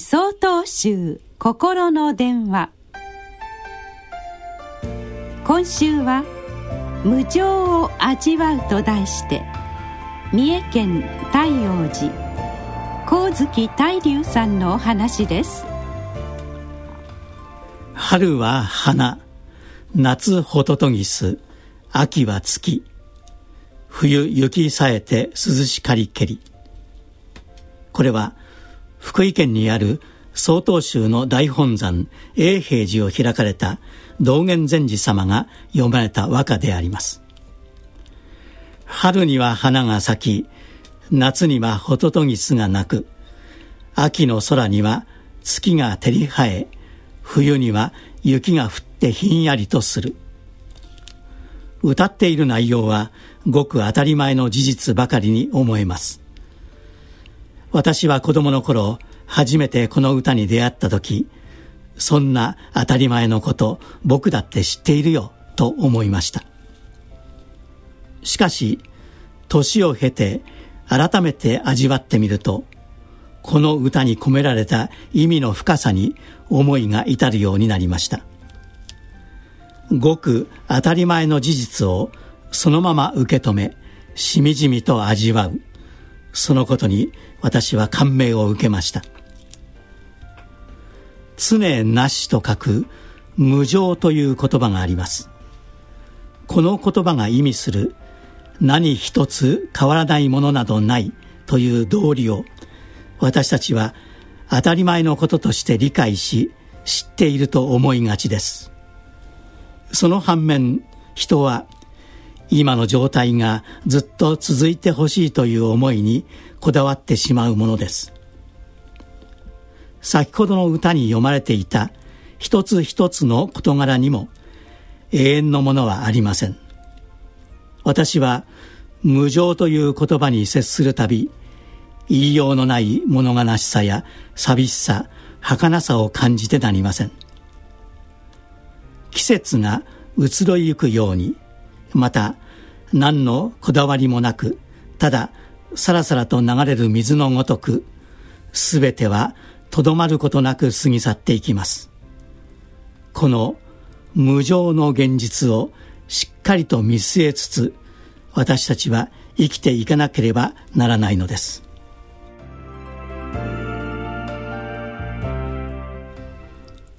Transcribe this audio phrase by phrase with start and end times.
[0.00, 2.70] 総統集心の電話。
[5.44, 6.24] 今週は
[7.04, 9.44] 「無常を味わう」と題して
[10.32, 12.10] 三重県太陽寺
[13.04, 15.66] 光月大龍さんのお話です。
[17.92, 19.18] 春は花
[19.94, 21.38] 夏ホトトギス
[21.92, 22.82] 秋は月。
[23.86, 26.40] 冬雪さえて涼しかりけり。
[27.92, 28.32] これは
[29.00, 30.00] 福井県にある
[30.34, 32.06] 曹洞宗の大本山
[32.36, 33.80] 永平寺を開かれた
[34.20, 37.22] 道元禅師様が読まれた和歌であります。
[38.84, 40.48] 春には花が咲き
[41.10, 43.06] 夏にはホトトギスが鳴く。
[43.94, 45.06] 秋の空には
[45.42, 46.68] 月が照り生え
[47.22, 47.92] 冬には
[48.22, 50.14] 雪が降ってひんやりとする。
[51.82, 53.10] 歌っている内容は
[53.48, 56.20] ごく当たり前の事実ばかりに思えます。
[57.72, 61.28] 私は子供の頃初めてこの歌に出会った時
[61.96, 66.42] そんな当たり前のこと僕だって知っているよと思いました。
[68.22, 68.78] しかし
[69.48, 70.40] 年を経て
[70.88, 72.64] 改めて味わってみると
[73.42, 76.16] この歌に込められた意味の深さに
[76.48, 78.20] 思いが至るようになりました。
[79.92, 82.10] ごく当たり前の事実を
[82.50, 83.76] そのまま受け止め
[84.14, 85.60] しみじみと味わう。
[86.32, 89.02] そのことに私は感銘を受けました。
[91.36, 92.86] 常なしと書く
[93.36, 95.30] 無常という言葉があります。
[96.46, 97.94] この言葉が意味する
[98.60, 101.12] 何一つ変わらないものなどない
[101.46, 102.44] という道理を
[103.18, 103.94] 私たちは
[104.50, 106.52] 当たり前のこととして理解し
[106.84, 108.72] 知っていると思いがちです。
[109.92, 110.82] その反面
[111.14, 111.66] 人は
[112.50, 116.26] 今の状態がずっと続いてほしいという思いに
[116.58, 118.12] こだわってしまうものです。
[120.00, 121.90] 先ほどの歌に読まれていた
[122.38, 124.28] 一つ一つの事柄にも
[125.12, 126.56] 永遠のものはありません。
[127.84, 128.44] 私は
[129.02, 131.30] 無常という言葉に接するたび
[132.08, 134.04] 言いようのない物悲しさや
[134.34, 135.08] 寂しさ
[135.40, 137.12] 儚さを感じてなりません。
[139.10, 139.82] 季節が
[140.18, 141.36] 移ろいゆくように
[141.92, 142.36] また
[142.92, 144.58] 何のこだわりもなく
[144.98, 145.30] ただ
[145.74, 147.84] さらさらと流れる水のごとく
[148.52, 149.34] 全ては
[149.70, 151.90] とどまることなく過ぎ去っていきます。
[153.12, 153.56] この
[154.14, 155.70] 無常の現実を
[156.08, 157.74] しっかりと見据えつつ
[158.32, 161.62] 私たちは生きていかなければならないのです。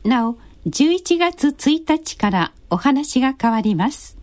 [0.04, 4.21] なお11月1日からお話が変わります。